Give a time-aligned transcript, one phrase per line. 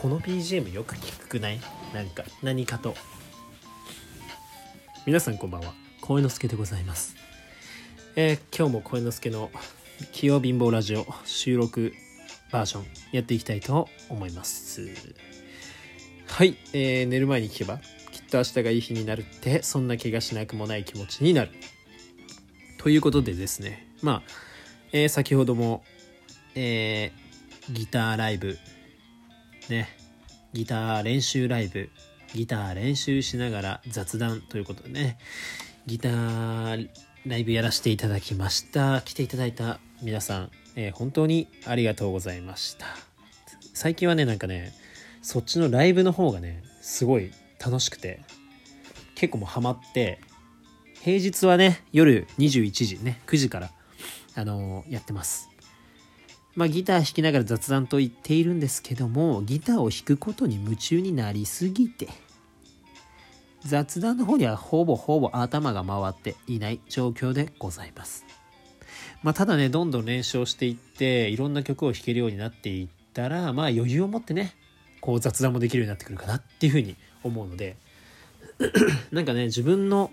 [0.00, 1.58] この BGM よく聞くない？
[1.92, 2.94] なんか何かと。
[5.06, 5.74] 皆さんこんばんは。
[6.00, 7.16] 声之助でございます。
[8.14, 9.50] えー、今日も声之助の
[10.12, 11.94] 器用貧乏ラジオ収録
[12.52, 14.88] バージョンやっていきたいと思います。
[16.28, 17.78] はい、えー、寝る前に聞けば
[18.12, 21.50] きっと明日がいい日になるってそんな気がしなくもない気持ちになる。
[22.76, 24.22] ということでですねまあ、
[24.92, 25.82] えー、先ほども
[26.54, 28.58] えー、ギターライブ
[29.68, 29.97] ね
[30.52, 31.90] ギター練習ライブ
[32.34, 35.18] ギター練習しながら雑談ということでね
[35.86, 36.88] ギター
[37.26, 39.02] ライブやらせていただきました。
[39.02, 42.86] 来ていただいた皆さん、えー、本当にありがとうございました。
[43.74, 44.72] 最近はねなんかね
[45.22, 48.20] そっちのライブの方がねすごい楽しくて
[49.14, 50.20] 結構もうハマって
[51.02, 53.70] 平日はね夜21時ね9時から
[54.34, 55.48] あのー、やってます。
[56.58, 62.08] まあ、ギター弾きながら雑談と言っているんですけどもギターを弾くことに夢中になりすぎて
[63.64, 68.24] 雑談の方にはほぼほぼ頭が回っていない状況でございます。
[69.22, 74.54] まあ、ただね、どんどん練習をしていって、いろんな曲を弾けるようになっていったら、まあ余裕を持ってね、
[75.00, 77.76] こう雑談もできるようになってくるかなっていうふうに思うので、
[79.10, 80.12] なんかね、自分の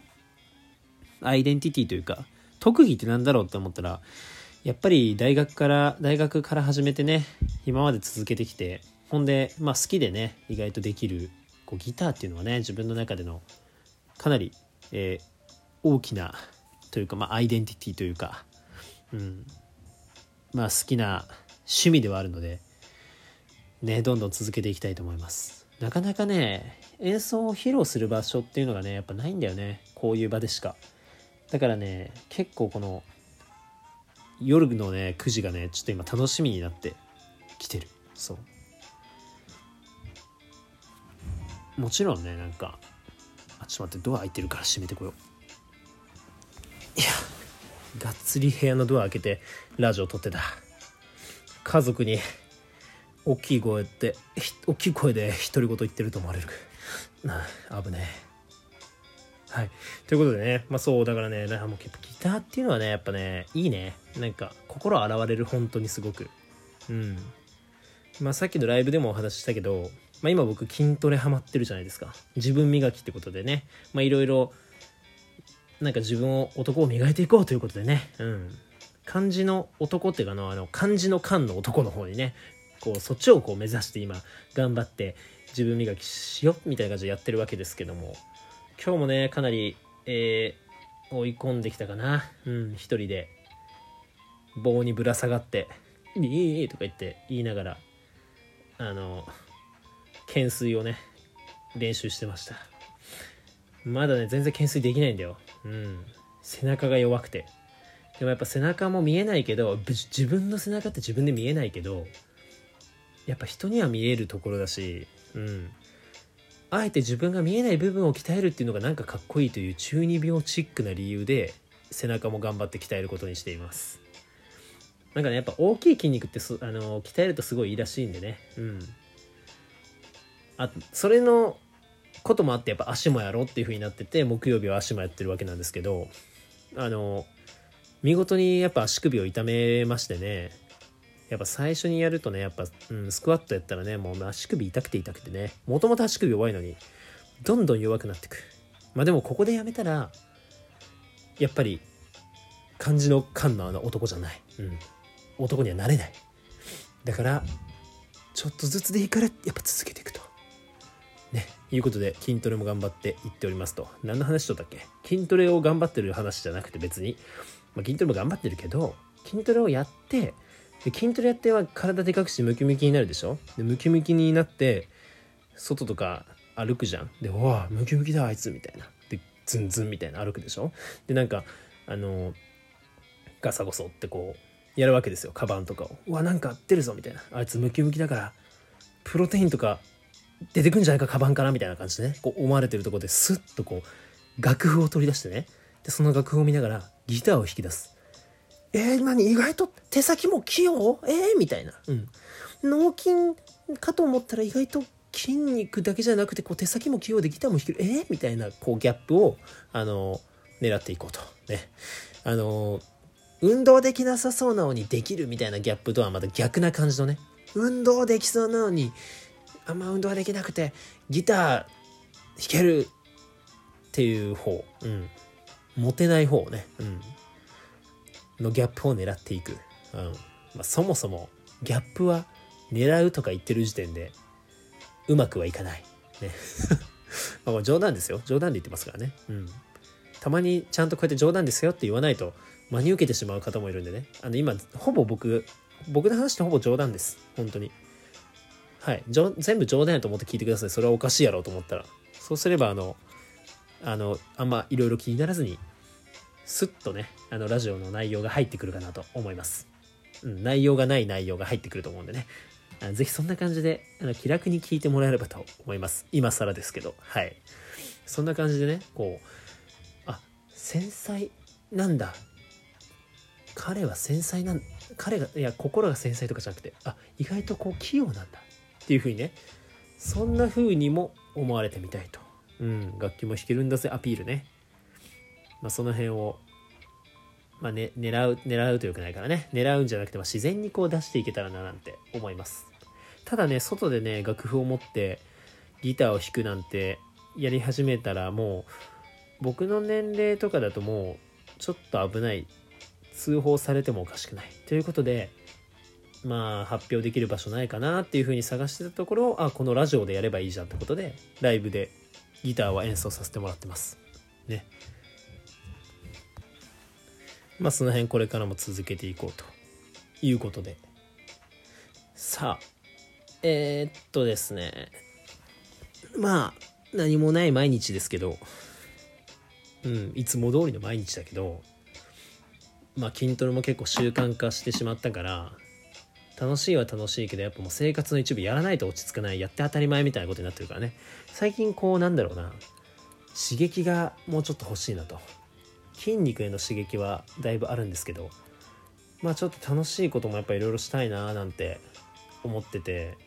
[1.22, 2.26] アイデンティティというか、
[2.60, 4.02] 特技って何だろうって思ったら、
[4.66, 7.24] やっぱり大学から、大学から始めてね、
[7.68, 11.30] 今まで続けてきて、ほんで、まあ好きでね、意外とできる、
[11.68, 13.44] こうギターっていうのはね、自分の中での
[14.18, 14.52] かなり、
[14.92, 16.34] えー、大きな
[16.90, 18.44] というか、まあアイデンティティというか、
[19.14, 19.46] うん、
[20.52, 21.26] まあ好きな
[21.68, 22.60] 趣味ではあるので、
[23.84, 25.68] ね、どんどん続けていきたいと思います。
[25.80, 29.82] なかなかね、演奏を披露する場所っていうのがね、やっぱないんだよね。
[29.94, 30.76] こういう場でしか。
[31.52, 33.04] だからね、結構この
[34.42, 36.96] 夜のね9時がねちょっと今楽しみになって
[37.60, 37.88] きてる。
[38.14, 38.38] そ
[41.78, 41.82] う。
[41.82, 42.80] もちろんねなんか
[43.60, 45.14] あちょっと待ってドア開いてるから閉めてこよ
[46.96, 47.00] う。
[47.00, 47.10] いや
[48.00, 49.42] がっつり部屋のドア開けて
[49.78, 50.40] ラジオ撮ってた。
[51.64, 52.20] 家族に
[53.26, 54.16] 大きい声って
[54.68, 56.48] 大きい声で独り言言ってると思われる。
[57.24, 57.42] な
[57.82, 58.25] 危ねえ。
[59.56, 59.70] はい。
[60.06, 61.90] ということでね、まあそう、だからね、なんかもうギ
[62.20, 63.94] ターっていうのはね、やっぱね、いいね。
[64.20, 66.30] なんか、心洗われる、本当にすごく。
[66.90, 67.18] うん。
[68.20, 69.90] まあさっきのライブでもお話ししたけど、
[70.22, 72.14] まあ今僕筋トレハマってるじゃないですか。
[72.36, 74.52] 自分磨きってことでね、まあいろいろ、
[75.80, 78.58] なんか自分を、男を磨いていこうということでね、うん。
[79.06, 82.36] 漢字の男っていうかの、あの、漢字の漢の男の方にね、
[82.82, 84.22] こう、そっちをこう目指して今、
[84.54, 85.16] 頑張って
[85.48, 88.18] 自分磨きしようみたいな感じでやってるわけですけども、
[88.84, 92.24] 今日もね、かなり、えー、追い込んできたかな。
[92.46, 93.30] うん、一人で。
[94.58, 95.68] 棒にぶら下がって、
[96.16, 97.78] いいとか言って言いながら、
[98.78, 99.28] あの、
[100.28, 100.98] 懸垂をね、
[101.76, 102.56] 練習してました。
[103.84, 105.38] まだね、全然懸垂できないんだよ。
[105.66, 106.06] うん。
[106.42, 107.46] 背中が弱くて。
[108.20, 112.08] でもやっぱ背中も見えないけど、自分の背中って自分で見えないけど、
[113.26, 115.70] やっぱ人には見えるところだし、うん。
[116.70, 121.54] あえて自分が見えない部分を鍛えるっていうのがなんかかっこいいという中二病チックな理由で
[121.92, 124.00] 背中も頑張って鍛えることにしています。
[125.14, 128.40] なんかねやっぱ大きい筋肉ってあの鍛えるとすごいいいらしいんでね。
[128.58, 128.80] うん。
[130.58, 131.58] あそれの
[132.24, 136.08] こともあってやっぱ足もやろうっていう風になってて木曜日は足もやってるわけなんですけど
[136.76, 137.26] あの
[138.04, 140.52] 見事にやっぱ足首を痛めましてね。
[141.30, 146.76] やっぱ最初にやるとね、やっぱ、うん、スクワットやったらね、もう足首痛くて痛くてね、もともと足首弱いのに、
[147.44, 148.38] どんどん弱くなってく。
[148.94, 150.12] まあでもここでやめたら、
[151.40, 151.82] やっぱり、
[152.78, 154.42] 漢字の漢のあの男じゃない。
[154.60, 154.80] うん。
[155.38, 156.14] 男にはなれない。
[157.04, 157.44] だから、
[158.34, 160.22] ちょっとずつでいいから、やっぱ続けていくと。
[161.32, 161.48] ね。
[161.72, 163.88] いうことで、筋トレも頑張っていっておりますと。
[164.04, 164.86] 何の話しとったっけ？
[165.04, 167.18] 筋トレを頑張ってる話じゃなくて別に、
[167.76, 168.96] まあ、筋トレも頑張ってるけど、
[169.26, 170.34] 筋トレをやって、
[170.86, 173.38] で筋トレやっては体でかくしムキムキになるでしょ？
[173.58, 174.88] でムキムキになって
[175.58, 177.10] 外とか歩くじゃん？
[177.22, 178.88] で「うわムキムキだあいつ」みたいな。
[179.10, 180.72] でズンズンみたいな歩くでしょ？
[181.08, 181.44] でなんか
[181.88, 182.34] あの
[183.42, 188.34] ガサゴソってこうやるわけですよカバンとかを「うわなんか合ってるぞ」みたいな「あいつムキムキだから
[189.04, 189.80] プロテインとか
[190.54, 192.16] 出てくんじゃないかカバンから」みたいな感じでね。
[192.22, 195.48] こう思われてるとこでスッとこう楽譜を取り出してね。
[195.84, 197.95] でその楽譜を見ながらギターを弾き出す。
[198.76, 199.32] えー、何？
[199.32, 201.00] 意外と手先も器用？
[201.08, 201.72] えー、みたいな。
[201.88, 202.10] うん。
[202.64, 203.16] 脳筋
[203.80, 204.84] かと思ったら意外と
[205.14, 209.38] 筋肉だけじゃなくてこう手先も器用でギターも弾けるえー、みたいなこうギャップを
[209.72, 210.20] あの
[210.62, 211.22] 狙っていこうと。
[211.48, 211.72] ね。
[212.26, 212.82] あの
[213.42, 217.18] 運動できなさそうなのにできるみたいなギャップとはまた逆な感じのね。
[217.54, 218.92] 運動できそうなのに
[219.66, 220.74] あんま運動ができなくて
[221.10, 221.68] ギター弾
[222.50, 222.88] けるっ
[223.94, 225.10] ていう方、うん、
[225.78, 227.02] モテない方ね、うん、
[228.40, 229.58] のギャップを狙っていく、
[229.94, 230.00] うん。
[230.56, 231.30] まあ、そもそも
[231.64, 232.26] ギャップは
[232.72, 234.12] 狙うとか言ってる時点で
[235.08, 235.84] うまくはいかない。
[236.22, 236.32] ね。
[237.46, 238.22] まあ冗談ですよ。
[238.26, 239.12] 冗談で言ってますからね。
[239.30, 239.50] うん、
[240.20, 242.34] たまにちゃんとこうやって冗談ですよって言わないと
[242.72, 244.06] 真に受けてしまう方もいるんでね。
[244.22, 245.46] あの今ほぼ僕
[245.90, 247.18] 僕の話ってほぼ冗談です。
[247.36, 247.72] 本当に。
[248.82, 249.04] はい。
[249.08, 250.70] 全部冗談やと思って聞いてください。
[250.70, 251.86] それはおかしいやろうと思ったら。
[252.20, 252.96] そうすればあの
[253.84, 255.60] あのあんまいろいろ気にならずに
[256.46, 259.68] スッとねあのラジオの内容が入ってくるかなと思います、
[260.24, 262.28] うん、内容がない内容が入ってくると思うんでね。
[262.94, 266.06] ぜひそんな感じであの気楽に聞いてもらえればと思います。
[266.12, 266.94] 今更ですけど。
[267.00, 267.36] はい。
[268.06, 270.20] そんな感じでねこうあ
[270.50, 271.30] 繊細
[271.72, 272.14] なんだ。
[273.56, 274.62] 彼は繊細なん
[274.98, 278.24] 彼がいや心が繊細とかじゃなくてあ意外とこう器用なんだ。
[278.24, 279.32] っていうふうにね
[279.98, 282.20] そんな風にも思われてみたいと、
[282.60, 284.46] うん、楽器も弾けるんだぜアピールね、
[285.62, 286.38] まあ、その辺を、
[287.62, 289.50] まあね、狙う狙うというかないからね。
[289.54, 292.66] 狙うんじゃなくて、ま、自然にこう出していけたらななんて思います。
[293.24, 295.20] ただね外でね楽譜を持って
[295.82, 297.00] ギターを弾くなんて
[297.38, 298.66] やり始めたらも
[299.40, 301.18] う僕の年齢とかだとも
[301.58, 302.48] うちょっと危ない。
[303.16, 304.46] 通報されてもおかしくない。
[304.68, 305.30] ということで
[306.26, 311.92] まあ発表できる場所ないかなっていうふうに探してたところあこのラジオでやればいいじゃんってことでライブで
[312.44, 313.98] ギターは演奏させてもらってます。
[314.48, 314.66] ね。
[317.60, 319.46] まあその辺これからも続けていこうと
[320.22, 320.78] いうことで。
[322.16, 322.66] さあ
[323.44, 324.92] えー、っとですね。
[326.18, 326.54] まあ
[326.94, 328.38] 何もない毎日ですけど。
[329.84, 331.62] うんいつも通りの毎日だけど。
[332.98, 335.52] まあ、筋トレも結構習慣化してしまったから
[336.40, 340.94] 楽しいは楽しいけどやっぱもう生活の一部やらないと落ち着かないやって当たり前みたいなことになってるからね。
[341.28, 342.54] 最近こうなんだろうな。
[343.50, 345.20] 刺激がもうちょっと欲しいなと。
[345.96, 348.30] 筋肉への刺激はだいぶあるんですけど
[349.22, 351.80] まあちょっと楽しいこともやっぱいろいろしたいななんて
[352.44, 353.18] 思ってて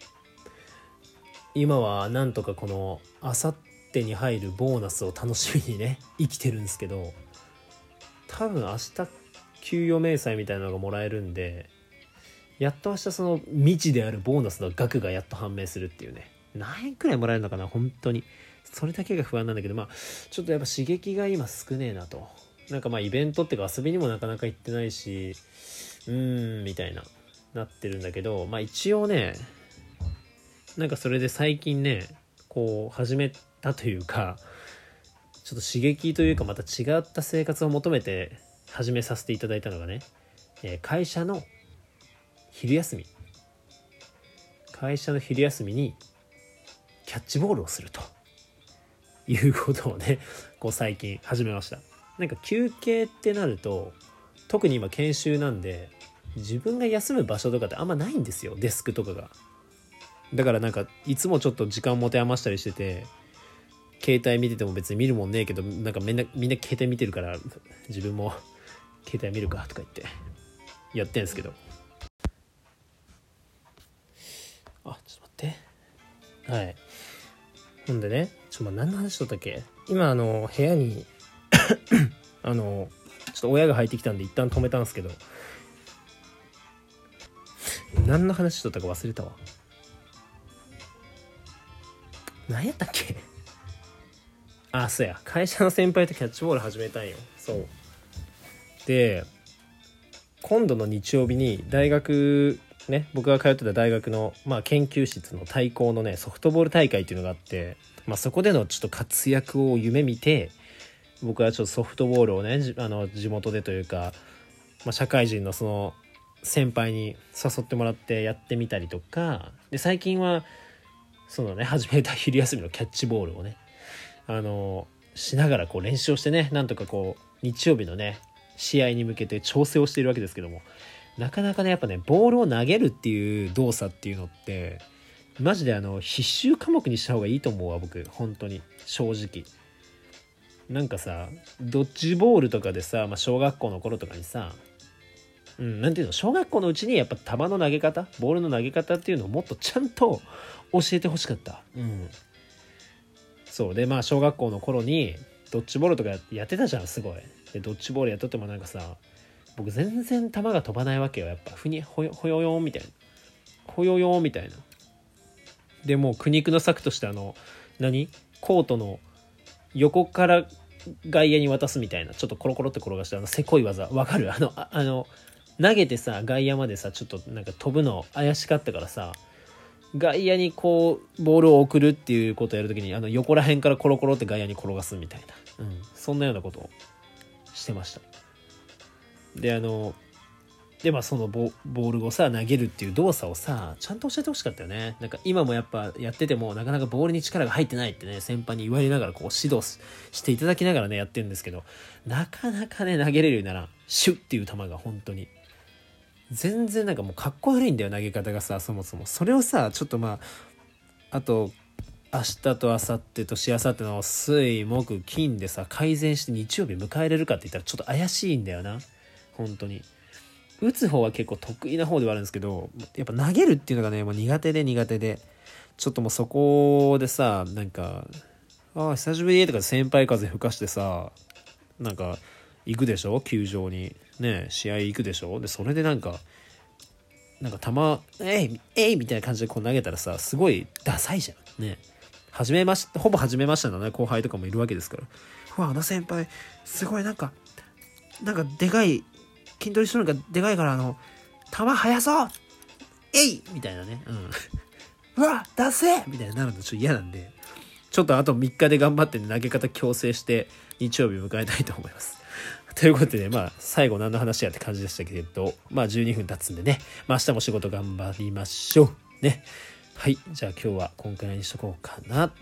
[1.55, 3.55] 今はなんとかこのあさっ
[3.93, 7.13] てに入るボーナスを楽しみにね 生きてるんですけど
[8.29, 8.93] 多分明日
[9.61, 11.69] 給与明細みたいなのがもらえるんで
[12.59, 16.31] やっと明日その未知であるボーナスの額がやっと判明するっていうね。
[16.55, 18.25] 何円くらいもらえるのかな本当に。
[18.65, 19.89] それだけが不安なんだけどまあ
[20.31, 22.29] ちょっとやっぱ刺激が今少ねえなと。
[22.71, 25.35] なんかまあイベントっていうか遊びにもなかなか行ってないし
[26.07, 27.03] うーんみたいな
[27.55, 29.35] なってるんだけどまあ一応ね
[30.77, 32.07] なんかそれで最近ね
[32.49, 34.37] こう始めたというか
[35.45, 38.39] ちょっと刺激というかまた違った生活を求めて
[38.71, 40.01] 始めさせていただいたのがね、
[40.63, 41.43] え会社の
[42.51, 43.07] 昼休み。
[44.73, 45.95] 会社の昼休みに
[47.07, 48.01] キャッチボールをすると
[49.27, 50.19] いうことをね
[50.61, 51.98] こう最近始めました。
[52.19, 53.93] なんか休憩ってなると
[54.49, 55.89] 特に今研修なんで
[56.37, 58.55] 自分が休む場所とかってあんまないんですよ。
[58.57, 59.31] デスクとかが。
[60.35, 63.07] だからなんかいつもちょっと時間持て余したりしてて
[64.01, 67.39] 携帯見てても別に見るもんねえけどなんかみんなみんな携帯見てるから
[67.89, 68.33] 自分も
[69.07, 70.05] 携帯見るかとか言って
[70.95, 71.53] やってんですけど。
[74.85, 75.55] あちょっと待っ
[76.47, 76.53] て。
[76.53, 76.77] はい。
[77.87, 79.63] ほんでねちょっと何の話しとったっけ？
[79.89, 81.07] 今あの部屋に
[82.43, 82.89] あの
[83.27, 85.11] ちょっと親が入ってきたんで一旦止めたんですけど。
[88.07, 89.33] 何の話しとったか忘れたわ。
[92.49, 93.17] 何やったっけ？
[94.73, 95.21] あそうや。
[95.25, 97.17] 会社の先輩とキャッチボール始めたんよ。
[97.37, 97.67] そう。
[98.87, 99.25] で
[100.43, 102.59] 今度の日曜日に大学
[102.89, 110.51] ね僕が通ってた大学の、まあ、研究室の対抗のねソフトボール大会っていうのがあって、まあ、そこでのちょっと活躍を夢見て
[111.23, 114.13] 僕はちょっとソフトボールをねあの地元でというか、
[114.85, 115.95] まあ、社会人のその
[116.43, 120.45] 先輩に誘ってもらってやってみたりとかで最近は
[121.29, 123.57] そのね始めた昼休みのキャッチボールをね
[124.27, 128.21] あのしながらこう練習をしてねなんとかこう日曜日のね
[128.57, 130.63] 試合に向けて調整をしているわけですけども
[131.17, 134.79] なかなかねやっぱねボールを投げるっていう動作っていうのって
[135.41, 138.05] マジであの必修科目にした方がいいと思うわ僕。
[138.11, 138.61] 本当に。
[138.87, 139.45] 正直。
[140.69, 141.29] なんかさ
[141.61, 144.53] ドッジボールとかでさ、まあ、小学校の頃とかにさ
[145.59, 150.23] うん、なんていうの小学校のうちにやっぱ球の投げ方ボールの投げ方っていうのをもっとちゃんと
[150.73, 151.63] 教えてほしかった。
[151.77, 152.09] うん。
[153.47, 155.17] そうでまあ小学校の頃に
[155.51, 157.15] ドッジボールとかやってたじゃんすごい。
[157.53, 158.97] でドッジボールやっとってもなんかさ
[159.57, 162.89] 僕全然球が飛ばないわけよやっぱふにほよほよよみたいな
[163.65, 164.55] ほよよみたいな
[165.85, 167.35] でもう苦肉の策としてあの
[167.81, 168.09] 何？
[168.41, 169.01] コートの
[169.79, 170.47] 横から
[171.09, 173.89] 外野に渡すみたいなちょっとコロコロって転がしてあのせこい技。
[173.89, 174.33] わかる？
[174.35, 175.07] あのああの
[175.61, 179.13] 投げてさ外野までさちょっとなんか飛ぶの怪しかったからさ
[179.97, 185.21] 外野にこうボールを送るっていうことをやるときにあの横ら辺からコロコロって外野に転がすみたい
[185.59, 186.71] な、うん、そんなようなことを
[187.55, 188.01] してました。
[189.37, 189.95] であの
[190.83, 194.97] でまあそのボボールをさ投げるっていう動作をさちゃんと教えてほしかったよね。
[195.01, 199.67] なんか今もやっぱやっててもなかなかボールに力が入ってないってね先輩に言われながらこう指導
[200.13, 201.65] していただきながらねやってるんですけど
[202.07, 203.69] なかなかね投げれるようにならん。
[203.89, 205.29] シュッっていう球が本当に。
[206.31, 209.07] 全然なんかもうかっこ悪いんだよ投げ方がさそもそも。
[209.07, 210.21] それをさちょっとま
[211.11, 211.51] ああと
[212.13, 218.79] 明日と明後日としあさっての水木金でさ改善して日曜日迎えれるかって言ったらちょっと怪しいんだよな。
[219.35, 219.83] 本当に。
[220.61, 225.21] 打つ方は結構得意な方ではあるんですけどやっぱ投げるっていうのがねもう苦手で苦手で
[225.77, 228.07] ちょっともうそこでさなんか
[228.75, 231.13] 「ああ久しぶり」とか先輩風吹かしてさ
[231.79, 232.19] なんか
[232.67, 233.21] 行くでしょ？
[233.21, 233.95] 球場に。
[234.19, 235.39] ね試合行くでしょ？
[235.39, 236.19] でそれでなんか
[237.41, 241.63] なんか球「えいえい!」みたいな感じでこう投げたらさすごいダサいじゃん。
[241.63, 241.79] ね。
[242.33, 245.05] 初めましほぼ初めましてのね後輩とかもいるわけですから。
[245.57, 246.29] うわあの先輩
[246.65, 247.31] すごいなんか
[248.25, 249.05] なんかでかい
[249.61, 250.97] 筋トレしてるのがでかいからあの
[251.51, 252.29] 球速そう
[253.13, 254.31] えいみたいなねうん
[255.25, 257.33] うわ出せみたいになるのちょっと嫌なんで
[257.91, 260.49] ちょっとあと3日で頑張って、ね、投げ方強制して
[260.79, 262.19] 日曜日迎えたいと思います
[262.75, 269.25] ということで、まあ、最後何の話やって感じでしたけれど、まあ、12分経つんでね、まあ、明日も仕事頑張りましょう。
[269.25, 269.43] ね。
[269.97, 270.19] はい。
[270.31, 272.33] じゃあ今日はこんくらいにしとこうかな。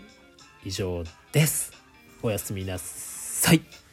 [0.63, 1.71] 以上です。
[2.21, 3.86] おやすみなさい。